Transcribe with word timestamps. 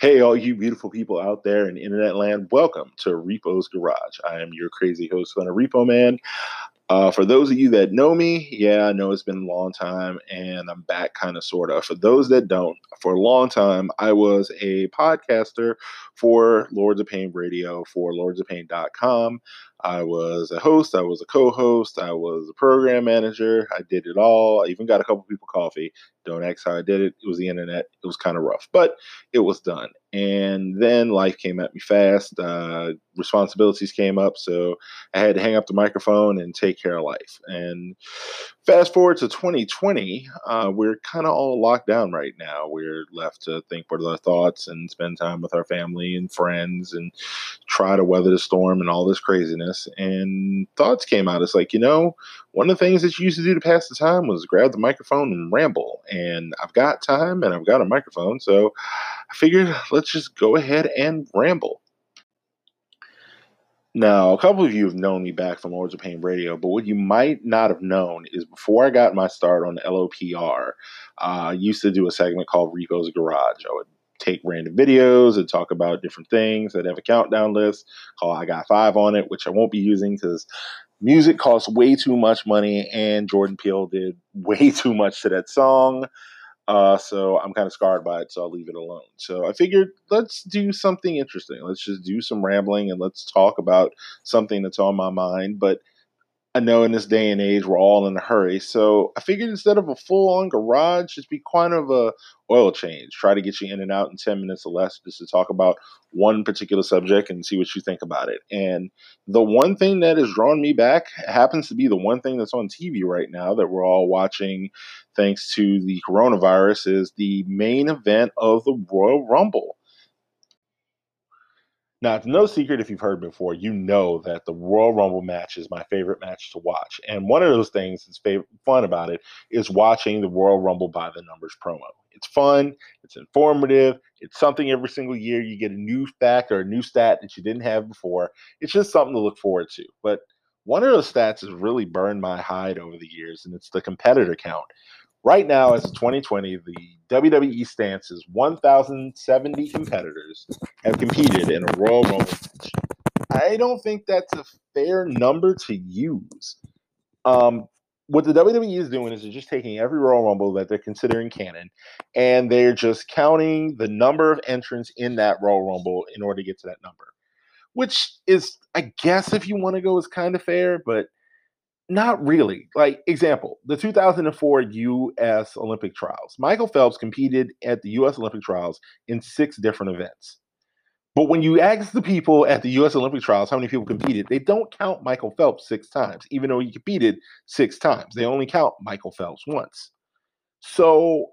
Hey, 0.00 0.20
all 0.20 0.34
you 0.34 0.56
beautiful 0.56 0.90
people 0.90 1.20
out 1.20 1.44
there 1.44 1.68
in 1.68 1.76
internet 1.76 2.16
land, 2.16 2.48
welcome 2.50 2.90
to 2.96 3.10
Repo's 3.10 3.68
Garage. 3.68 4.18
I 4.28 4.40
am 4.40 4.52
your 4.52 4.68
crazy 4.68 5.08
host, 5.12 5.34
Hunter 5.36 5.54
Repo 5.54 5.86
Man. 5.86 6.18
Uh, 6.88 7.12
for 7.12 7.24
those 7.24 7.52
of 7.52 7.56
you 7.56 7.70
that 7.70 7.92
know 7.92 8.16
me, 8.16 8.48
yeah, 8.50 8.86
I 8.86 8.92
know 8.92 9.12
it's 9.12 9.22
been 9.22 9.44
a 9.44 9.52
long 9.52 9.72
time 9.72 10.18
and 10.28 10.68
I'm 10.68 10.82
back 10.82 11.14
kind 11.14 11.36
of 11.36 11.44
sort 11.44 11.70
of. 11.70 11.84
For 11.84 11.94
those 11.94 12.28
that 12.30 12.48
don't, 12.48 12.76
for 13.00 13.14
a 13.14 13.20
long 13.20 13.48
time, 13.48 13.92
I 14.00 14.12
was 14.12 14.50
a 14.60 14.88
podcaster 14.88 15.76
for 16.16 16.66
Lords 16.72 17.00
of 17.00 17.06
Pain 17.06 17.30
Radio 17.32 17.84
for 17.84 18.12
lordsofpain.com. 18.12 19.40
I 19.84 20.02
was 20.02 20.50
a 20.50 20.58
host, 20.58 20.94
I 20.94 21.02
was 21.02 21.20
a 21.20 21.26
co 21.26 21.50
host, 21.50 21.98
I 21.98 22.12
was 22.12 22.48
a 22.48 22.54
program 22.54 23.04
manager. 23.04 23.68
I 23.76 23.82
did 23.88 24.06
it 24.06 24.16
all. 24.16 24.64
I 24.64 24.68
even 24.68 24.86
got 24.86 25.00
a 25.00 25.04
couple 25.04 25.24
people 25.28 25.46
coffee. 25.48 25.92
Don't 26.26 26.44
ask 26.44 26.64
how 26.64 26.76
I 26.76 26.82
did 26.82 27.00
it. 27.00 27.14
It 27.22 27.28
was 27.28 27.38
the 27.38 27.48
internet. 27.48 27.86
It 28.02 28.06
was 28.06 28.16
kind 28.16 28.36
of 28.36 28.42
rough, 28.42 28.68
but 28.72 28.96
it 29.32 29.38
was 29.40 29.60
done. 29.60 29.88
And 30.12 30.82
then 30.82 31.10
life 31.10 31.38
came 31.38 31.60
at 31.60 31.72
me 31.72 31.80
fast. 31.80 32.38
Uh, 32.38 32.94
responsibilities 33.16 33.92
came 33.92 34.18
up. 34.18 34.36
So 34.36 34.76
I 35.14 35.20
had 35.20 35.36
to 35.36 35.40
hang 35.40 35.54
up 35.54 35.66
the 35.66 35.74
microphone 35.74 36.40
and 36.40 36.54
take 36.54 36.82
care 36.82 36.98
of 36.98 37.04
life. 37.04 37.38
And 37.46 37.94
fast 38.66 38.92
forward 38.92 39.18
to 39.18 39.28
2020, 39.28 40.28
uh, 40.46 40.72
we're 40.74 40.96
kind 40.98 41.26
of 41.26 41.32
all 41.32 41.60
locked 41.62 41.86
down 41.86 42.12
right 42.12 42.34
now. 42.38 42.66
We're 42.68 43.04
left 43.12 43.42
to 43.42 43.62
think 43.70 43.86
what 43.88 44.00
are 44.00 44.10
our 44.10 44.16
thoughts 44.16 44.66
and 44.66 44.90
spend 44.90 45.18
time 45.18 45.40
with 45.40 45.54
our 45.54 45.64
family 45.64 46.16
and 46.16 46.30
friends 46.30 46.92
and 46.92 47.12
try 47.68 47.96
to 47.96 48.04
weather 48.04 48.30
the 48.30 48.38
storm 48.38 48.80
and 48.80 48.90
all 48.90 49.06
this 49.06 49.20
craziness. 49.20 49.69
And 49.96 50.66
thoughts 50.76 51.04
came 51.04 51.28
out. 51.28 51.42
It's 51.42 51.54
like, 51.54 51.72
you 51.72 51.78
know, 51.78 52.16
one 52.52 52.70
of 52.70 52.78
the 52.78 52.84
things 52.84 53.02
that 53.02 53.18
you 53.18 53.24
used 53.24 53.38
to 53.38 53.44
do 53.44 53.54
to 53.54 53.60
pass 53.60 53.88
the 53.88 53.94
time 53.94 54.26
was 54.26 54.46
grab 54.46 54.72
the 54.72 54.78
microphone 54.78 55.32
and 55.32 55.52
ramble. 55.52 56.02
And 56.10 56.54
I've 56.62 56.72
got 56.72 57.02
time 57.02 57.42
and 57.42 57.54
I've 57.54 57.66
got 57.66 57.80
a 57.80 57.86
microphone. 57.86 58.40
So 58.40 58.72
I 59.30 59.34
figured 59.34 59.74
let's 59.90 60.10
just 60.10 60.36
go 60.36 60.56
ahead 60.56 60.86
and 60.96 61.28
ramble. 61.34 61.80
Now, 63.92 64.32
a 64.32 64.38
couple 64.38 64.64
of 64.64 64.72
you 64.72 64.84
have 64.84 64.94
known 64.94 65.24
me 65.24 65.32
back 65.32 65.58
from 65.58 65.72
Lords 65.72 65.94
of 65.94 66.00
Pain 66.00 66.20
Radio, 66.20 66.56
but 66.56 66.68
what 66.68 66.86
you 66.86 66.94
might 66.94 67.44
not 67.44 67.70
have 67.70 67.82
known 67.82 68.24
is 68.30 68.44
before 68.44 68.84
I 68.84 68.90
got 68.90 69.16
my 69.16 69.26
start 69.26 69.66
on 69.66 69.80
LOPR, 69.84 70.68
uh, 71.18 71.48
I 71.48 71.52
used 71.54 71.82
to 71.82 71.90
do 71.90 72.06
a 72.06 72.12
segment 72.12 72.46
called 72.46 72.72
Repo's 72.72 73.10
Garage. 73.10 73.64
I 73.68 73.72
would 73.72 73.88
take 74.20 74.40
random 74.44 74.76
videos 74.76 75.36
and 75.36 75.48
talk 75.48 75.70
about 75.70 76.02
different 76.02 76.30
things. 76.30 76.74
I'd 76.74 76.86
have 76.86 76.98
a 76.98 77.02
countdown 77.02 77.52
list 77.52 77.86
called 78.18 78.36
I 78.36 78.44
Got 78.44 78.68
Five 78.68 78.96
on 78.96 79.16
it, 79.16 79.26
which 79.28 79.46
I 79.46 79.50
won't 79.50 79.72
be 79.72 79.78
using 79.78 80.16
because 80.16 80.46
music 81.00 81.38
costs 81.38 81.68
way 81.68 81.96
too 81.96 82.16
much 82.16 82.46
money 82.46 82.88
and 82.92 83.28
Jordan 83.28 83.56
Peele 83.56 83.86
did 83.86 84.16
way 84.34 84.70
too 84.70 84.94
much 84.94 85.22
to 85.22 85.28
that 85.30 85.48
song. 85.48 86.06
Uh, 86.68 86.96
so 86.96 87.40
I'm 87.40 87.52
kind 87.52 87.66
of 87.66 87.72
scarred 87.72 88.04
by 88.04 88.20
it, 88.20 88.30
so 88.30 88.42
I'll 88.42 88.50
leave 88.50 88.68
it 88.68 88.76
alone. 88.76 89.02
So 89.16 89.44
I 89.44 89.52
figured 89.52 89.88
let's 90.08 90.44
do 90.44 90.72
something 90.72 91.16
interesting. 91.16 91.58
Let's 91.62 91.84
just 91.84 92.04
do 92.04 92.20
some 92.20 92.44
rambling 92.44 92.92
and 92.92 93.00
let's 93.00 93.24
talk 93.24 93.58
about 93.58 93.92
something 94.22 94.62
that's 94.62 94.78
on 94.78 94.94
my 94.94 95.10
mind. 95.10 95.58
But 95.58 95.80
I 96.52 96.58
know 96.58 96.82
in 96.82 96.90
this 96.90 97.06
day 97.06 97.30
and 97.30 97.40
age 97.40 97.64
we're 97.64 97.78
all 97.78 98.08
in 98.08 98.16
a 98.16 98.20
hurry, 98.20 98.58
so 98.58 99.12
I 99.16 99.20
figured 99.20 99.48
instead 99.48 99.78
of 99.78 99.88
a 99.88 99.94
full-on 99.94 100.48
garage, 100.48 101.14
just 101.14 101.30
be 101.30 101.40
kind 101.52 101.72
of 101.72 101.90
a 101.90 102.12
oil 102.50 102.72
change. 102.72 103.12
Try 103.12 103.34
to 103.34 103.40
get 103.40 103.60
you 103.60 103.72
in 103.72 103.80
and 103.80 103.92
out 103.92 104.10
in 104.10 104.16
ten 104.16 104.40
minutes 104.40 104.66
or 104.66 104.72
less, 104.72 104.98
just 105.04 105.18
to 105.18 105.28
talk 105.28 105.48
about 105.48 105.76
one 106.10 106.42
particular 106.42 106.82
subject 106.82 107.30
and 107.30 107.46
see 107.46 107.56
what 107.56 107.72
you 107.76 107.80
think 107.80 108.02
about 108.02 108.28
it. 108.28 108.40
And 108.50 108.90
the 109.28 109.42
one 109.42 109.76
thing 109.76 110.00
that 110.00 110.18
has 110.18 110.34
drawn 110.34 110.60
me 110.60 110.72
back 110.72 111.04
happens 111.24 111.68
to 111.68 111.76
be 111.76 111.86
the 111.86 111.94
one 111.94 112.20
thing 112.20 112.36
that's 112.36 112.54
on 112.54 112.66
TV 112.66 113.04
right 113.04 113.28
now 113.30 113.54
that 113.54 113.68
we're 113.68 113.86
all 113.86 114.08
watching, 114.08 114.70
thanks 115.14 115.54
to 115.54 115.78
the 115.84 116.02
coronavirus, 116.08 116.92
is 116.92 117.12
the 117.16 117.44
main 117.46 117.88
event 117.88 118.32
of 118.36 118.64
the 118.64 118.76
Royal 118.90 119.24
Rumble. 119.28 119.76
Now, 122.02 122.14
it's 122.14 122.26
no 122.26 122.46
secret 122.46 122.80
if 122.80 122.88
you've 122.88 123.00
heard 123.00 123.20
before, 123.20 123.52
you 123.52 123.74
know 123.74 124.22
that 124.24 124.46
the 124.46 124.54
Royal 124.54 124.94
Rumble 124.94 125.20
match 125.20 125.58
is 125.58 125.68
my 125.70 125.82
favorite 125.90 126.20
match 126.20 126.50
to 126.52 126.58
watch. 126.58 126.98
And 127.06 127.28
one 127.28 127.42
of 127.42 127.50
those 127.50 127.68
things 127.68 128.06
that's 128.06 128.18
fav- 128.18 128.44
fun 128.64 128.84
about 128.84 129.10
it 129.10 129.20
is 129.50 129.68
watching 129.68 130.20
the 130.20 130.28
Royal 130.28 130.58
Rumble 130.58 130.88
by 130.88 131.10
the 131.14 131.22
numbers 131.22 131.54
promo. 131.64 131.80
It's 132.12 132.26
fun, 132.26 132.74
it's 133.04 133.16
informative, 133.16 133.98
it's 134.20 134.38
something 134.38 134.70
every 134.70 134.88
single 134.88 135.16
year 135.16 135.42
you 135.42 135.58
get 135.58 135.72
a 135.72 135.74
new 135.74 136.06
fact 136.18 136.50
or 136.50 136.60
a 136.60 136.64
new 136.64 136.82
stat 136.82 137.18
that 137.20 137.36
you 137.36 137.42
didn't 137.42 137.62
have 137.62 137.88
before. 137.88 138.30
It's 138.60 138.72
just 138.72 138.92
something 138.92 139.14
to 139.14 139.20
look 139.20 139.38
forward 139.38 139.68
to. 139.74 139.84
But 140.02 140.20
one 140.64 140.82
of 140.82 140.90
those 140.90 141.10
stats 141.10 141.40
has 141.40 141.50
really 141.50 141.84
burned 141.84 142.20
my 142.20 142.40
hide 142.40 142.78
over 142.78 142.96
the 142.98 143.08
years, 143.10 143.44
and 143.44 143.54
it's 143.54 143.70
the 143.70 143.80
competitor 143.80 144.34
count. 144.34 144.64
Right 145.22 145.46
now, 145.46 145.74
as 145.74 145.84
of 145.84 145.92
2020, 145.94 146.56
the 146.56 146.74
WWE 147.10 147.66
stance 147.66 148.10
is 148.10 148.24
1,070 148.32 149.68
competitors 149.68 150.46
have 150.84 150.98
competed 150.98 151.50
in 151.50 151.62
a 151.62 151.72
Royal 151.76 152.02
Rumble 152.02 152.18
match. 152.18 152.70
I 153.30 153.56
don't 153.56 153.80
think 153.80 154.06
that's 154.06 154.32
a 154.34 154.44
fair 154.74 155.06
number 155.06 155.54
to 155.66 155.74
use. 155.74 156.56
Um, 157.24 157.66
what 158.06 158.24
the 158.24 158.32
WWE 158.32 158.76
is 158.76 158.90
doing 158.90 159.12
is 159.12 159.22
they're 159.22 159.30
just 159.30 159.48
taking 159.48 159.78
every 159.78 160.00
Royal 160.00 160.24
Rumble 160.24 160.52
that 160.54 160.68
they're 160.68 160.78
considering 160.78 161.30
canon, 161.30 161.70
and 162.16 162.50
they're 162.50 162.74
just 162.74 163.08
counting 163.08 163.76
the 163.76 163.86
number 163.86 164.32
of 164.32 164.40
entrants 164.48 164.90
in 164.96 165.14
that 165.16 165.36
Royal 165.40 165.66
Rumble 165.66 166.04
in 166.14 166.22
order 166.22 166.42
to 166.42 166.46
get 166.46 166.58
to 166.60 166.66
that 166.66 166.82
number. 166.82 167.04
Which 167.74 168.12
is, 168.26 168.58
I 168.74 168.92
guess, 169.00 169.32
if 169.32 169.46
you 169.46 169.56
want 169.56 169.76
to 169.76 169.82
go, 169.82 169.96
is 169.96 170.08
kind 170.08 170.34
of 170.34 170.42
fair, 170.42 170.82
but 170.84 171.06
not 171.88 172.26
really. 172.26 172.68
Like, 172.74 173.00
example, 173.06 173.60
the 173.64 173.76
2004 173.76 174.60
U.S. 174.62 175.56
Olympic 175.56 175.94
trials. 175.94 176.34
Michael 176.36 176.66
Phelps 176.66 176.96
competed 176.96 177.52
at 177.64 177.80
the 177.82 177.90
U.S. 177.90 178.18
Olympic 178.18 178.42
trials 178.42 178.80
in 179.06 179.20
six 179.20 179.56
different 179.56 179.94
events. 179.94 180.38
But 181.16 181.28
when 181.28 181.42
you 181.42 181.60
ask 181.60 181.92
the 181.92 182.02
people 182.02 182.46
at 182.46 182.62
the 182.62 182.70
U.S. 182.70 182.94
Olympic 182.94 183.22
trials 183.22 183.50
how 183.50 183.56
many 183.56 183.68
people 183.68 183.84
competed, 183.84 184.26
they 184.28 184.38
don't 184.38 184.76
count 184.76 185.02
Michael 185.02 185.32
Phelps 185.36 185.66
six 185.66 185.88
times, 185.88 186.24
even 186.30 186.50
though 186.50 186.60
he 186.60 186.70
competed 186.70 187.18
six 187.46 187.78
times. 187.78 188.14
They 188.14 188.24
only 188.24 188.46
count 188.46 188.74
Michael 188.80 189.10
Phelps 189.10 189.42
once. 189.46 189.90
So 190.60 191.26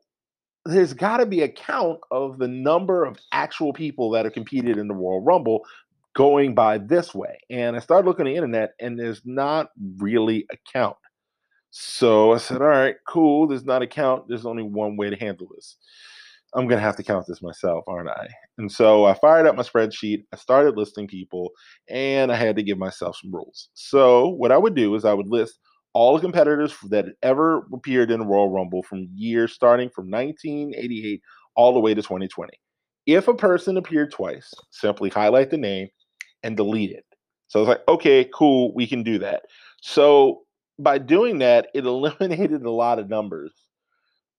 there's 0.66 0.94
got 0.94 1.18
to 1.18 1.26
be 1.26 1.42
a 1.42 1.48
count 1.48 2.00
of 2.12 2.40
the 2.40 2.48
number 2.48 3.06
of 3.06 3.18
actual 3.32 3.72
people 3.72 4.10
that 4.12 4.26
have 4.26 4.34
competed 4.34 4.78
in 4.78 4.88
the 4.88 4.96
Royal 4.96 5.22
Rumble 5.22 5.64
going 6.16 6.56
by 6.56 6.80
this 6.80 7.14
way. 7.14 7.38
And 7.52 7.76
I 7.76 7.80
started 7.80 8.08
looking 8.08 8.26
at 8.26 8.32
the 8.32 8.36
internet, 8.36 8.74
and 8.80 9.00
there's 9.00 9.22
not 9.24 9.70
really 9.98 10.48
a 10.52 10.58
count. 10.74 10.98
So 11.70 12.34
I 12.34 12.38
said, 12.38 12.62
all 12.62 12.68
right, 12.68 12.96
cool. 13.08 13.48
There's 13.48 13.66
not 13.66 13.84
a 13.84 13.88
count. 13.88 14.28
There's 14.28 14.46
only 14.46 14.64
one 14.64 14.98
way 14.98 15.12
to 15.12 15.16
handle 15.16 15.48
this. 15.54 15.78
I'm 16.58 16.68
going 16.68 16.80
to 16.80 16.86
have 16.86 16.96
to 16.96 17.04
count 17.04 17.28
this 17.28 17.44
myself, 17.44 17.84
aren't 17.88 18.10
I? 18.10 18.28
And 18.58 18.72
so 18.72 19.06
I 19.06 19.14
fired 19.14 19.46
up 19.46 19.56
my 19.56 19.62
spreadsheet. 19.62 20.24
I 20.34 20.38
started 20.38 20.76
listing 20.76 21.08
people, 21.08 21.52
and 21.88 22.32
I 22.32 22.36
had 22.36 22.56
to 22.56 22.64
give 22.64 22.80
myself 22.80 23.16
some 23.22 23.32
rules. 23.32 23.70
So 23.76 24.30
what 24.30 24.52
I 24.52 24.58
would 24.58 24.74
do 24.74 24.96
is 24.96 25.06
I 25.06 25.14
would 25.14 25.28
list 25.28 25.60
all 25.94 26.16
the 26.16 26.22
competitors 26.22 26.76
that 26.90 27.06
ever 27.22 27.68
appeared 27.74 28.10
in 28.10 28.20
the 28.20 28.26
Royal 28.26 28.50
Rumble 28.50 28.82
from 28.82 29.08
years 29.14 29.54
starting 29.54 29.90
from 29.90 30.10
1988 30.10 31.22
all 31.56 31.74
the 31.74 31.80
way 31.80 31.94
to 31.94 32.02
2020. 32.02 32.52
If 33.06 33.28
a 33.28 33.36
person 33.36 33.78
appeared 33.78 34.12
twice, 34.12 34.52
simply 34.72 35.10
highlight 35.10 35.52
the 35.52 35.58
name 35.58 35.88
and 36.42 36.58
delete 36.58 36.92
it. 36.92 37.06
So 37.50 37.60
I 37.60 37.62
was 37.62 37.70
like, 37.70 37.88
okay, 37.88 38.30
cool, 38.34 38.74
we 38.74 38.88
can 38.88 39.04
do 39.04 39.20
that. 39.20 39.44
So 39.82 40.42
by 40.80 40.98
doing 40.98 41.38
that, 41.40 41.68
it 41.74 41.86
eliminated 41.86 42.64
a 42.64 42.72
lot 42.72 43.00
of 43.00 43.10
numbers. 43.10 43.54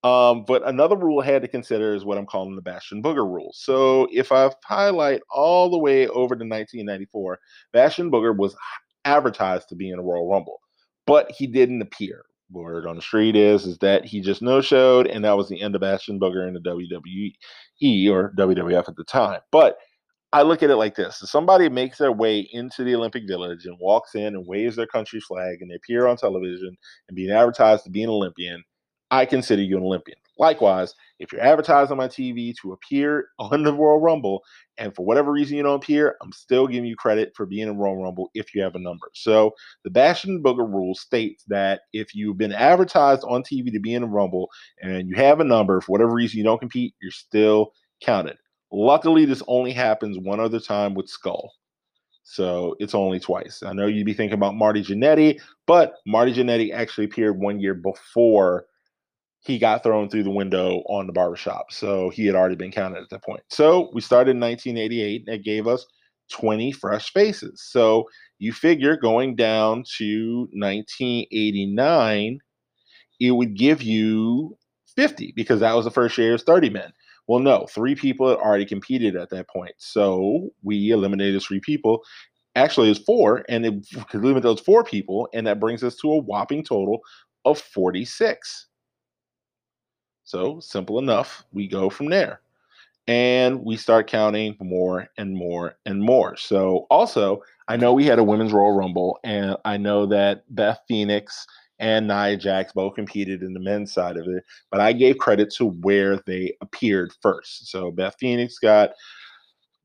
Um, 0.05 0.45
but 0.47 0.67
another 0.67 0.97
rule 0.97 1.21
I 1.21 1.27
had 1.27 1.43
to 1.43 1.49
consider 1.49 1.95
is 1.95 2.05
what 2.05 2.19
I'm 2.19 2.27
calling 2.27 2.55
the 2.55 2.63
Bastion 2.63 3.03
Booger 3.03 3.27
rule. 3.27 3.51
So 3.53 4.07
if 4.13 4.31
I 4.31 4.51
highlight 4.65 5.23
all 5.31 5.71
the 5.71 5.79
way 5.79 6.07
over 6.09 6.37
to 6.37 6.45
1994, 6.45 7.39
Bastion 7.73 8.11
Booger 8.11 8.37
was 8.37 8.55
advertised 9.05 9.69
to 9.71 9.75
be 9.75 9.91
in 9.91 9.99
a 9.99 10.03
Royal 10.03 10.31
Rumble, 10.31 10.61
but 11.07 11.31
he 11.33 11.47
didn't 11.47 11.83
appear. 11.83 12.25
Word 12.51 12.87
on 12.87 12.97
the 12.97 13.03
street 13.03 13.37
is 13.37 13.67
is 13.67 13.77
that 13.79 14.07
he 14.07 14.23
just 14.23 14.41
no 14.41 14.63
showed, 14.63 15.07
and 15.07 15.23
that 15.25 15.37
was 15.37 15.51
the 15.51 15.61
end 15.61 15.75
of 15.75 15.83
Bastion 15.83 16.19
Booger 16.19 16.49
in 16.49 16.55
the 16.55 16.61
WWE 16.61 18.11
or 18.11 18.33
WWF 18.39 18.89
at 18.89 18.97
the 18.97 19.05
time. 19.05 19.41
But 19.53 19.77
I 20.33 20.43
look 20.43 20.63
at 20.63 20.71
it 20.71 20.77
like 20.77 20.95
this: 20.95 21.23
if 21.23 21.29
somebody 21.29 21.69
makes 21.69 21.99
their 21.99 22.13
way 22.13 22.49
into 22.53 22.85
the 22.85 22.95
Olympic 22.95 23.25
Village 23.27 23.67
and 23.67 23.77
walks 23.79 24.15
in 24.15 24.35
and 24.35 24.47
waves 24.47 24.77
their 24.77 24.87
country 24.87 25.21
flag, 25.21 25.59
and 25.61 25.71
they 25.71 25.75
appear 25.75 26.07
on 26.07 26.17
television 26.17 26.75
and 27.09 27.17
being 27.17 27.31
advertised 27.31 27.85
to 27.85 27.91
be 27.91 28.03
an 28.03 28.09
Olympian, 28.09 28.65
I 29.11 29.25
consider 29.25 29.63
you 29.63 29.77
an 29.77 29.83
Olympian. 29.83 30.19
Likewise, 30.39 30.95
if 31.19 31.33
you're 31.33 31.41
advertised 31.41 31.91
on 31.91 31.97
my 31.97 32.07
TV 32.07 32.55
to 32.63 32.73
appear 32.73 33.29
on 33.39 33.65
the 33.65 33.73
Royal 33.73 34.01
Rumble, 34.01 34.45
and 34.77 34.95
for 34.95 35.05
whatever 35.05 35.33
reason 35.33 35.57
you 35.57 35.65
don't 35.65 35.83
appear, 35.83 36.17
I'm 36.23 36.31
still 36.31 36.69
giving 36.69 36.89
you 36.89 36.95
credit 36.95 37.33
for 37.35 37.45
being 37.45 37.67
in 37.69 37.77
Royal 37.77 38.01
Rumble 38.01 38.31
if 38.35 38.55
you 38.55 38.63
have 38.63 38.77
a 38.77 38.81
number. 38.81 39.11
So 39.15 39.53
the 39.83 39.91
Bastion 39.91 40.43
Booger 40.43 40.69
rule 40.69 40.95
states 40.95 41.45
that 41.49 41.83
if 41.93 42.15
you've 42.15 42.39
been 42.39 42.53
advertised 42.53 43.25
on 43.27 43.43
TV 43.43 43.73
to 43.73 43.81
be 43.81 43.95
in 43.95 44.05
a 44.05 44.07
Rumble 44.07 44.49
and 44.81 45.09
you 45.09 45.17
have 45.17 45.41
a 45.41 45.45
number, 45.45 45.81
for 45.81 45.93
whatever 45.93 46.13
reason 46.13 46.39
you 46.39 46.45
don't 46.45 46.61
compete, 46.61 46.95
you're 47.03 47.11
still 47.11 47.73
counted. 48.01 48.37
Luckily, 48.71 49.25
this 49.25 49.43
only 49.49 49.73
happens 49.73 50.19
one 50.19 50.39
other 50.39 50.61
time 50.61 50.95
with 50.95 51.09
Skull. 51.09 51.53
So 52.23 52.77
it's 52.79 52.95
only 52.95 53.19
twice. 53.19 53.63
I 53.63 53.73
know 53.73 53.87
you'd 53.87 54.05
be 54.05 54.13
thinking 54.13 54.35
about 54.35 54.55
Marty 54.55 54.83
Jannetty, 54.83 55.41
but 55.67 55.95
Marty 56.07 56.35
Jannetty 56.35 56.73
actually 56.73 57.07
appeared 57.07 57.41
one 57.41 57.59
year 57.59 57.73
before 57.73 58.67
he 59.41 59.59
got 59.59 59.83
thrown 59.83 60.09
through 60.09 60.25
the 60.25 60.31
window 60.31 60.83
on 60.89 61.07
the 61.07 61.13
barbershop. 61.13 61.73
So 61.73 62.11
he 62.11 62.27
had 62.27 62.35
already 62.35 62.57
been 62.57 62.73
counted 62.73 63.03
at 63.03 63.11
that 63.11 63.25
point. 63.25 63.43
So 63.49 63.91
we 63.93 64.01
started 64.01 64.33
in 64.33 64.41
1988. 64.41 65.25
And 65.27 65.37
it 65.37 65.45
gave 65.45 65.67
us 65.67 65.87
20 66.31 66.73
fresh 66.73 67.13
faces. 67.13 67.63
So 67.65 68.05
you 68.39 68.53
figure 68.53 68.97
going 68.97 69.37
down 69.37 69.85
to 69.99 70.49
1989, 70.53 72.39
it 73.21 73.31
would 73.31 73.57
give 73.57 73.83
you 73.83 74.57
50 74.97 75.33
because 75.37 75.61
that 75.61 75.75
was 75.75 75.85
the 75.85 75.91
first 75.91 76.19
year 76.19 76.35
of 76.35 76.43
30 76.43 76.71
men. 76.71 76.93
Well, 77.27 77.41
no, 77.41 77.67
three 77.71 77.95
people 77.95 78.29
had 78.29 78.39
already 78.39 78.65
competed 78.65 79.15
at 79.15 79.31
that 79.31 79.49
point. 79.49 79.75
So 79.79 80.49
we 80.63 80.91
eliminated 80.91 81.43
three 81.43 81.61
people. 81.61 82.03
Actually, 82.57 82.91
it's 82.91 82.99
four, 83.01 83.45
and 83.49 83.67
it 83.67 83.75
could 84.09 84.25
limit 84.25 84.43
those 84.43 84.61
four 84.61 84.83
people, 84.83 85.29
and 85.33 85.47
that 85.47 85.61
brings 85.61 85.85
us 85.85 85.95
to 85.97 86.11
a 86.11 86.19
whopping 86.19 86.65
total 86.65 87.01
of 87.45 87.59
46. 87.61 88.67
So 90.29 90.61
simple 90.61 90.99
enough. 90.99 91.47
We 91.55 91.67
go 91.67 91.89
from 91.89 92.11
there. 92.11 92.43
And 93.07 93.65
we 93.65 93.79
start 93.79 94.11
counting 94.11 94.59
more 94.61 95.09
and 95.17 95.35
more 95.35 95.79
and 95.87 96.03
more. 96.03 96.37
So 96.37 96.87
also, 96.91 97.43
I 97.67 97.79
know 97.79 97.95
we 97.95 98.05
had 98.05 98.19
a 98.19 98.25
women's 98.25 98.53
Royal 98.53 98.77
Rumble, 98.77 99.19
and 99.25 99.57
I 99.65 99.79
know 99.79 100.05
that 100.05 100.45
Beth 100.55 100.81
Phoenix 100.87 101.47
and 101.79 102.07
Nia 102.07 102.37
Jax 102.37 102.75
both 102.75 102.95
competed 102.95 103.43
in 103.43 103.55
the 103.55 103.61
men's 103.61 103.91
side 103.91 104.19
of 104.19 104.29
it, 104.29 104.45
but 104.71 104.81
I 104.81 104.93
gave 104.93 105.17
credit 105.17 105.51
to 105.55 105.65
where 105.65 106.19
they 106.27 106.53
appeared 106.61 107.15
first. 107.23 107.71
So 107.71 107.91
Beth 107.91 108.17
Phoenix 108.21 108.59
got 108.59 108.91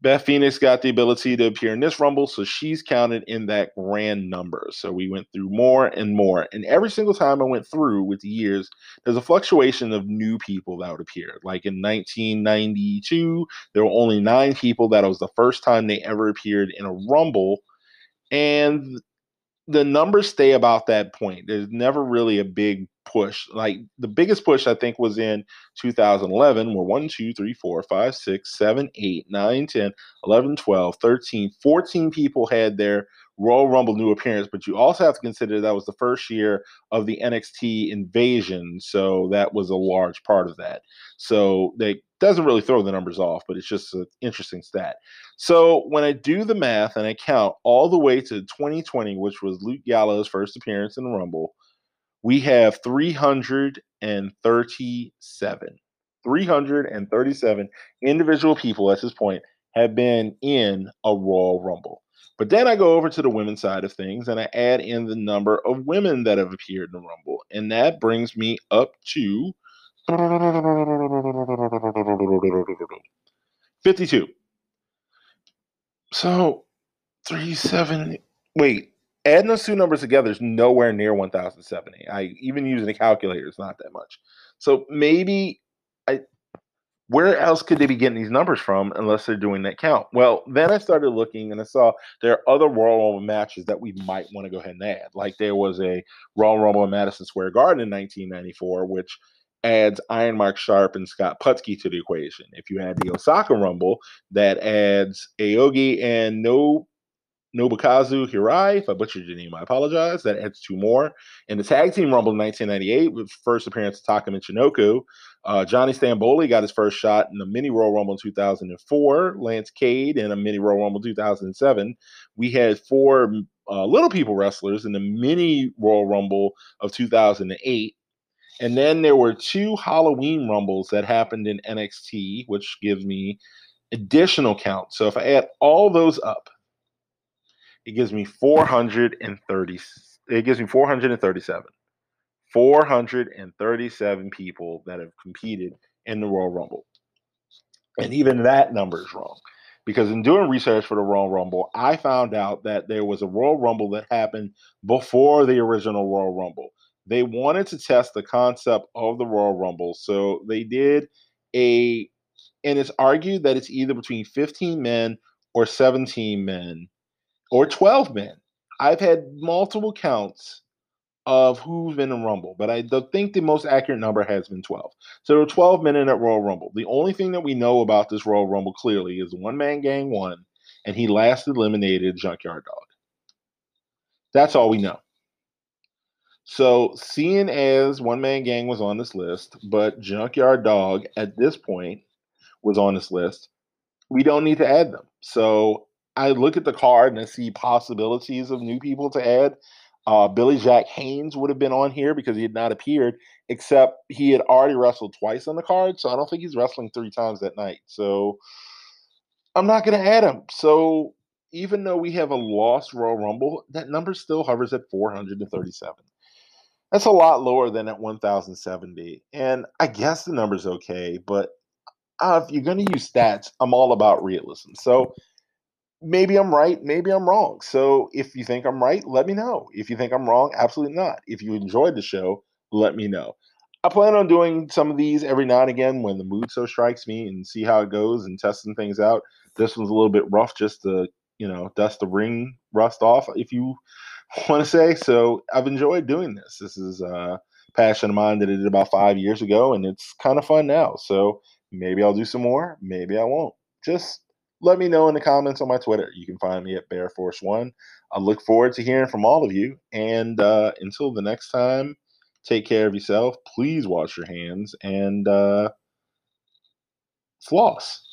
Beth 0.03 0.25
Phoenix 0.25 0.59
got 0.59 0.81
the 0.81 0.89
ability 0.89 1.37
to 1.37 1.45
appear 1.45 1.71
in 1.71 1.79
this 1.79 1.97
Rumble, 1.97 2.27
so 2.27 2.43
she's 2.43 2.83
counted 2.83 3.23
in 3.25 3.45
that 3.45 3.71
grand 3.77 4.29
number. 4.29 4.67
So 4.71 4.91
we 4.91 5.09
went 5.09 5.27
through 5.31 5.49
more 5.49 5.87
and 5.87 6.13
more. 6.13 6.45
And 6.51 6.65
every 6.65 6.91
single 6.91 7.13
time 7.13 7.41
I 7.41 7.45
went 7.45 7.65
through 7.65 8.03
with 8.03 8.19
the 8.19 8.27
years, 8.27 8.69
there's 9.05 9.15
a 9.15 9.21
fluctuation 9.21 9.93
of 9.93 10.05
new 10.05 10.37
people 10.39 10.77
that 10.79 10.91
would 10.91 10.99
appear. 10.99 11.39
Like 11.45 11.65
in 11.65 11.81
1992, 11.81 13.47
there 13.73 13.85
were 13.85 13.91
only 13.91 14.19
nine 14.19 14.53
people. 14.55 14.89
That 14.89 15.05
was 15.05 15.19
the 15.19 15.29
first 15.37 15.63
time 15.63 15.87
they 15.87 16.01
ever 16.01 16.27
appeared 16.27 16.73
in 16.77 16.85
a 16.85 16.91
Rumble. 16.91 17.59
And 18.29 19.01
the 19.69 19.85
numbers 19.85 20.27
stay 20.27 20.51
about 20.51 20.87
that 20.87 21.13
point. 21.13 21.45
There's 21.47 21.69
never 21.69 22.03
really 22.03 22.39
a 22.39 22.45
big 22.45 22.89
push. 23.05 23.47
Like 23.53 23.77
the 23.99 24.07
biggest 24.07 24.45
push, 24.45 24.67
I 24.67 24.75
think, 24.75 24.99
was 24.99 25.17
in 25.17 25.43
2011, 25.79 26.73
where 26.73 26.85
1, 26.85 27.07
2, 27.07 27.33
3, 27.33 27.53
4, 27.53 27.83
5, 27.83 28.15
6, 28.15 28.57
7, 28.57 28.89
8, 28.95 29.25
9, 29.29 29.67
10, 29.67 29.91
11, 30.25 30.55
12, 30.55 30.95
13, 31.01 31.51
14 31.61 32.11
people 32.11 32.47
had 32.47 32.77
their 32.77 33.07
Royal 33.37 33.67
Rumble 33.67 33.95
new 33.95 34.11
appearance, 34.11 34.47
but 34.51 34.67
you 34.67 34.77
also 34.77 35.03
have 35.03 35.15
to 35.15 35.21
consider 35.21 35.59
that 35.59 35.73
was 35.73 35.85
the 35.85 35.93
first 35.93 36.29
year 36.29 36.63
of 36.91 37.07
the 37.07 37.19
NXT 37.21 37.91
invasion, 37.91 38.79
so 38.79 39.27
that 39.31 39.53
was 39.53 39.69
a 39.71 39.75
large 39.75 40.21
part 40.23 40.47
of 40.47 40.55
that. 40.57 40.81
So 41.17 41.73
they 41.79 42.01
doesn't 42.19 42.45
really 42.45 42.61
throw 42.61 42.83
the 42.83 42.91
numbers 42.91 43.19
off, 43.19 43.43
but 43.47 43.57
it's 43.57 43.67
just 43.67 43.93
an 43.95 44.05
interesting 44.21 44.61
stat. 44.61 44.97
So 45.37 45.83
when 45.87 46.03
I 46.03 46.11
do 46.11 46.45
the 46.45 46.55
math 46.55 46.95
and 46.95 47.07
I 47.07 47.15
count 47.15 47.55
all 47.63 47.89
the 47.89 47.97
way 47.97 48.21
to 48.21 48.41
2020, 48.41 49.17
which 49.17 49.41
was 49.41 49.61
Luke 49.61 49.81
Gallows' 49.85 50.27
first 50.27 50.55
appearance 50.55 50.97
in 50.97 51.03
the 51.03 51.09
Rumble, 51.09 51.53
we 52.23 52.39
have 52.41 52.79
337. 52.83 55.79
337 56.23 57.69
individual 58.01 58.55
people 58.55 58.91
at 58.91 59.01
this 59.01 59.13
point 59.13 59.43
have 59.75 59.93
been 59.93 60.35
in 60.41 60.89
a 61.03 61.09
Royal 61.09 61.61
Rumble. 61.61 62.01
But 62.37 62.49
then 62.49 62.67
I 62.67 62.75
go 62.75 62.95
over 62.95 63.09
to 63.09 63.21
the 63.21 63.29
women's 63.29 63.61
side 63.61 63.83
of 63.83 63.93
things 63.93 64.27
and 64.27 64.39
I 64.39 64.47
add 64.53 64.81
in 64.81 65.05
the 65.05 65.15
number 65.15 65.61
of 65.65 65.85
women 65.85 66.23
that 66.23 66.37
have 66.37 66.53
appeared 66.53 66.89
in 66.93 67.01
the 67.01 67.07
Rumble. 67.07 67.43
And 67.51 67.71
that 67.71 67.99
brings 67.99 68.35
me 68.35 68.57
up 68.71 68.93
to 69.13 69.53
52. 73.83 74.27
So, 76.11 76.65
three, 77.27 77.53
seven, 77.53 78.17
wait, 78.55 78.92
adding 79.25 79.47
those 79.47 79.63
two 79.63 79.75
numbers 79.75 80.01
together 80.01 80.31
is 80.31 80.41
nowhere 80.41 80.93
near 80.93 81.13
1070. 81.13 82.07
I 82.09 82.33
even 82.41 82.65
using 82.65 82.89
a 82.89 82.93
calculator 82.93 83.47
is 83.47 83.59
not 83.59 83.77
that 83.79 83.93
much. 83.93 84.19
So 84.57 84.85
maybe 84.89 85.61
I 86.07 86.21
where 87.07 87.37
else 87.37 87.61
could 87.61 87.79
they 87.79 87.85
be 87.85 87.95
getting 87.95 88.17
these 88.17 88.31
numbers 88.31 88.59
from 88.59 88.93
unless 88.95 89.25
they're 89.25 89.35
doing 89.35 89.63
that 89.63 89.77
count? 89.77 90.07
Well, 90.13 90.43
then 90.47 90.71
I 90.71 90.77
started 90.77 91.09
looking 91.09 91.51
and 91.51 91.59
I 91.59 91.65
saw 91.65 91.91
there 92.21 92.33
are 92.33 92.49
other 92.49 92.67
Royal 92.67 93.11
Rumble 93.11 93.19
matches 93.19 93.65
that 93.65 93.79
we 93.79 93.93
might 94.05 94.25
want 94.33 94.45
to 94.45 94.51
go 94.51 94.59
ahead 94.59 94.75
and 94.79 94.83
add. 94.83 95.09
Like 95.13 95.35
there 95.37 95.55
was 95.55 95.79
a 95.79 96.03
Royal 96.35 96.59
Rumble 96.59 96.83
in 96.85 96.89
Madison 96.89 97.25
Square 97.25 97.51
Garden 97.51 97.81
in 97.81 97.89
1994, 97.89 98.85
which 98.85 99.17
adds 99.63 100.01
Iron 100.09 100.37
Mark 100.37 100.57
Sharpe 100.57 100.95
and 100.95 101.07
Scott 101.07 101.39
Putski 101.41 101.79
to 101.81 101.89
the 101.89 101.99
equation. 101.99 102.45
If 102.53 102.69
you 102.69 102.81
add 102.81 102.97
the 102.97 103.11
Osaka 103.11 103.53
Rumble, 103.53 103.97
that 104.31 104.57
adds 104.59 105.27
Aogi 105.39 106.01
and 106.03 106.41
No 106.41 106.87
Nobukazu 107.55 108.27
Hirai. 108.27 108.77
If 108.77 108.89
I 108.89 108.93
butchered 108.93 109.25
your 109.25 109.37
name, 109.37 109.53
I 109.53 109.61
apologize. 109.61 110.23
That 110.23 110.39
adds 110.39 110.59
two 110.59 110.75
more. 110.75 111.11
In 111.47 111.57
the 111.57 111.63
Tag 111.63 111.93
Team 111.93 112.13
Rumble 112.13 112.31
in 112.31 112.37
1998, 112.37 113.13
with 113.13 113.31
first 113.43 113.67
appearance 113.67 113.99
of 113.99 114.05
Taka 114.05 114.31
Michinoku, 114.31 115.01
uh, 115.45 115.65
Johnny 115.65 115.93
Stamboli 115.93 116.49
got 116.49 116.63
his 116.63 116.71
first 116.71 116.97
shot 116.97 117.27
in 117.31 117.37
the 117.37 117.45
Mini 117.45 117.69
Royal 117.69 117.93
Rumble 117.93 118.13
in 118.13 118.19
2004. 118.21 119.35
Lance 119.37 119.69
Cade 119.69 120.17
in 120.17 120.31
a 120.31 120.35
Mini 120.35 120.59
Royal 120.59 120.81
Rumble 120.81 121.01
2007. 121.01 121.95
We 122.35 122.51
had 122.51 122.79
four 122.79 123.33
uh, 123.69 123.85
Little 123.85 124.09
People 124.09 124.35
wrestlers 124.35 124.85
in 124.85 124.91
the 124.91 124.99
Mini 124.99 125.71
Royal 125.77 126.07
Rumble 126.07 126.53
of 126.79 126.91
2008. 126.91 127.95
And 128.61 128.77
then 128.77 129.01
there 129.01 129.15
were 129.15 129.33
two 129.33 129.75
Halloween 129.77 130.47
Rumbles 130.47 130.87
that 130.89 131.05
happened 131.05 131.47
in 131.47 131.59
NXT, 131.67 132.45
which 132.47 132.77
gives 132.81 133.03
me 133.05 133.39
additional 133.91 134.57
count. 134.57 134.93
So 134.93 135.07
if 135.07 135.17
I 135.17 135.23
add 135.23 135.47
all 135.59 135.89
those 135.89 136.19
up, 136.21 136.49
it 137.85 137.91
gives 137.91 138.13
me 138.13 138.25
430. 138.25 139.79
It 140.29 140.45
gives 140.45 140.59
me 140.59 140.67
437. 140.67 141.63
437 142.53 144.29
people 144.29 144.83
that 144.85 144.99
have 144.99 145.11
competed 145.21 145.73
in 146.05 146.21
the 146.21 146.27
Royal 146.27 146.51
Rumble. 146.51 146.85
And 147.97 148.13
even 148.13 148.43
that 148.43 148.73
number 148.73 149.01
is 149.01 149.13
wrong. 149.13 149.39
Because 149.85 150.11
in 150.11 150.21
doing 150.21 150.49
research 150.49 150.85
for 150.85 150.95
the 150.95 151.01
Royal 151.01 151.29
Rumble, 151.29 151.69
I 151.75 151.97
found 151.97 152.33
out 152.33 152.63
that 152.63 152.87
there 152.87 153.03
was 153.03 153.21
a 153.21 153.27
Royal 153.27 153.57
Rumble 153.57 153.89
that 153.91 154.05
happened 154.09 154.51
before 154.85 155.45
the 155.45 155.59
original 155.59 156.09
Royal 156.09 156.33
Rumble. 156.33 156.69
They 157.05 157.23
wanted 157.23 157.67
to 157.67 157.77
test 157.77 158.13
the 158.13 158.23
concept 158.23 158.85
of 158.95 159.17
the 159.17 159.25
Royal 159.25 159.57
Rumble. 159.57 159.93
So 159.93 160.45
they 160.47 160.63
did 160.63 161.09
a, 161.53 162.09
and 162.63 162.79
it's 162.79 162.91
argued 162.97 163.43
that 163.43 163.57
it's 163.57 163.69
either 163.69 163.93
between 163.93 164.23
15 164.23 164.81
men 164.81 165.17
or 165.53 165.65
17 165.65 166.45
men 166.45 166.87
or 167.53 167.67
12 167.67 168.15
men. 168.15 168.33
I've 168.79 168.99
had 168.99 169.31
multiple 169.35 169.93
counts 169.93 170.61
of 171.27 171.59
who's 171.59 171.95
been 171.95 172.11
in 172.11 172.23
Rumble, 172.23 172.55
but 172.57 172.71
I 172.71 172.81
think 173.11 173.33
the 173.33 173.41
most 173.41 173.67
accurate 173.67 173.99
number 173.99 174.23
has 174.23 174.49
been 174.49 174.63
12. 174.63 174.91
So 175.21 175.33
there 175.33 175.39
were 175.39 175.45
12 175.45 175.83
men 175.83 175.95
in 175.95 176.07
that 176.07 176.15
Royal 176.15 176.41
Rumble. 176.41 176.71
The 176.73 176.85
only 176.85 177.13
thing 177.13 177.31
that 177.33 177.43
we 177.43 177.53
know 177.53 177.81
about 177.81 178.09
this 178.09 178.25
Royal 178.25 178.47
Rumble 178.47 178.73
clearly 178.73 179.19
is 179.19 179.35
one 179.35 179.55
man 179.55 179.81
gang 179.81 180.09
won, 180.09 180.43
and 180.87 180.95
he 180.95 181.07
last 181.07 181.47
eliminated 181.47 182.17
Junkyard 182.17 182.65
Dog. 182.65 182.87
That's 184.33 184.55
all 184.55 184.71
we 184.71 184.79
know. 184.79 184.99
So, 186.45 186.95
seeing 186.95 187.49
as 187.49 188.01
one 188.01 188.19
man 188.19 188.41
gang 188.43 188.65
was 188.65 188.81
on 188.81 188.97
this 188.97 189.13
list, 189.13 189.57
but 189.69 189.99
Junkyard 189.99 190.63
Dog 190.63 191.05
at 191.17 191.37
this 191.37 191.55
point 191.55 192.01
was 192.63 192.79
on 192.79 192.95
this 192.95 193.11
list, 193.11 193.49
we 194.09 194.23
don't 194.23 194.43
need 194.43 194.57
to 194.57 194.67
add 194.67 194.91
them. 194.91 195.05
So, 195.21 195.85
I 196.15 196.31
look 196.31 196.57
at 196.57 196.65
the 196.65 196.73
card 196.73 197.13
and 197.13 197.21
I 197.21 197.25
see 197.25 197.51
possibilities 197.51 198.51
of 198.51 198.61
new 198.61 198.79
people 198.79 199.09
to 199.11 199.27
add. 199.27 199.55
Uh, 200.05 200.27
Billy 200.27 200.57
Jack 200.57 200.87
Haynes 200.87 201.37
would 201.37 201.49
have 201.49 201.59
been 201.59 201.71
on 201.71 201.91
here 201.91 202.13
because 202.13 202.35
he 202.35 202.41
had 202.41 202.53
not 202.53 202.71
appeared, 202.71 203.15
except 203.49 203.99
he 204.09 204.31
had 204.31 204.41
already 204.41 204.75
wrestled 204.75 205.15
twice 205.17 205.47
on 205.47 205.55
the 205.55 205.63
card. 205.63 205.99
So 205.99 206.09
I 206.09 206.15
don't 206.15 206.29
think 206.29 206.41
he's 206.41 206.55
wrestling 206.55 206.91
three 206.93 207.09
times 207.09 207.39
that 207.39 207.57
night. 207.57 207.79
So 207.85 208.37
I'm 209.55 209.65
not 209.65 209.85
going 209.85 209.99
to 209.99 210.09
add 210.09 210.23
him. 210.23 210.43
So 210.51 211.13
even 211.53 211.83
though 211.83 211.97
we 211.97 212.11
have 212.11 212.31
a 212.31 212.35
lost 212.35 212.93
Royal 212.93 213.17
Rumble, 213.17 213.63
that 213.69 213.89
number 213.89 214.13
still 214.13 214.43
hovers 214.43 214.73
at 214.73 214.89
437. 214.91 215.95
That's 216.91 217.05
a 217.05 217.11
lot 217.11 217.41
lower 217.41 217.69
than 217.69 217.87
at 217.87 217.99
1070. 217.99 219.23
And 219.31 219.65
I 219.79 219.87
guess 219.87 220.25
the 220.25 220.33
number's 220.33 220.67
okay, 220.67 221.17
but 221.25 221.51
uh, 222.19 222.41
if 222.43 222.51
you're 222.51 222.63
going 222.63 222.85
to 222.85 222.91
use 222.93 223.09
stats, 223.09 223.51
I'm 223.59 223.73
all 223.73 223.93
about 223.93 224.23
realism. 224.23 224.71
So 224.75 225.13
maybe 226.03 226.37
I'm 226.37 226.53
right, 226.53 226.81
maybe 226.83 227.11
I'm 227.11 227.27
wrong. 227.27 227.59
So 227.61 228.09
if 228.13 228.35
you 228.35 228.43
think 228.43 228.65
I'm 228.65 228.83
right, 228.83 229.05
let 229.07 229.25
me 229.25 229.33
know. 229.33 229.67
If 229.73 229.89
you 229.89 229.97
think 229.97 230.13
I'm 230.13 230.29
wrong, 230.29 230.53
absolutely 230.57 230.95
not. 230.95 231.19
If 231.27 231.41
you 231.41 231.53
enjoyed 231.53 231.95
the 231.95 232.01
show, 232.01 232.43
let 232.71 232.95
me 232.95 233.07
know. 233.07 233.35
I 233.83 233.89
plan 233.89 234.15
on 234.15 234.27
doing 234.27 234.69
some 234.69 234.89
of 234.89 234.97
these 234.97 235.23
every 235.23 235.45
now 235.45 235.61
and 235.61 235.69
again 235.69 236.03
when 236.03 236.17
the 236.17 236.23
mood 236.23 236.49
so 236.51 236.65
strikes 236.65 237.05
me 237.05 237.27
and 237.27 237.45
see 237.45 237.63
how 237.63 237.81
it 237.81 237.89
goes 237.89 238.25
and 238.25 238.39
testing 238.39 238.75
things 238.75 238.99
out. 238.99 239.21
This 239.57 239.75
one's 239.75 239.89
a 239.89 239.93
little 239.93 240.09
bit 240.09 240.23
rough 240.31 240.55
just 240.55 240.81
to, 240.83 241.07
you 241.37 241.47
know, 241.47 241.69
dust 241.75 241.99
the 241.99 242.07
ring 242.07 242.55
rust 242.73 243.01
off, 243.01 243.27
if 243.35 243.51
you 243.51 243.75
want 244.49 244.63
to 244.63 244.69
say. 244.69 244.95
So 244.95 245.43
I've 245.53 245.67
enjoyed 245.67 246.07
doing 246.07 246.33
this. 246.35 246.57
This 246.61 246.77
is 246.77 247.01
a 247.01 247.39
passion 247.75 248.09
of 248.09 248.15
mine 248.15 248.39
that 248.39 248.49
I 248.49 248.53
did 248.53 248.65
about 248.65 248.91
five 248.91 249.17
years 249.17 249.41
ago, 249.41 249.73
and 249.73 249.85
it's 249.85 250.13
kind 250.21 250.37
of 250.37 250.45
fun 250.45 250.67
now. 250.67 250.95
So 250.97 251.41
maybe 251.71 252.03
I'll 252.03 252.13
do 252.13 252.25
some 252.25 252.41
more, 252.41 252.77
maybe 252.81 253.17
I 253.17 253.23
won't. 253.23 253.53
Just 253.83 254.21
let 254.63 254.79
me 254.79 254.87
know 254.87 255.09
in 255.09 255.13
the 255.13 255.21
comments 255.21 255.59
on 255.61 255.67
my 255.67 255.77
Twitter. 255.77 256.09
You 256.15 256.25
can 256.25 256.37
find 256.39 256.63
me 256.63 256.75
at 256.75 256.87
Bear 256.87 257.09
Force 257.09 257.41
One. 257.41 257.73
I 258.13 258.19
look 258.19 258.41
forward 258.41 258.71
to 258.73 258.83
hearing 258.83 259.09
from 259.09 259.25
all 259.25 259.45
of 259.45 259.51
you. 259.51 259.77
And 259.91 260.39
uh, 260.39 260.71
until 260.79 261.13
the 261.13 261.21
next 261.21 261.51
time, 261.51 261.95
take 262.45 262.65
care 262.65 262.87
of 262.87 262.93
yourself. 262.93 263.35
Please 263.53 263.85
wash 263.85 264.15
your 264.17 264.25
hands 264.25 264.73
and 264.81 265.27
uh, 265.27 265.69
floss. 267.41 268.12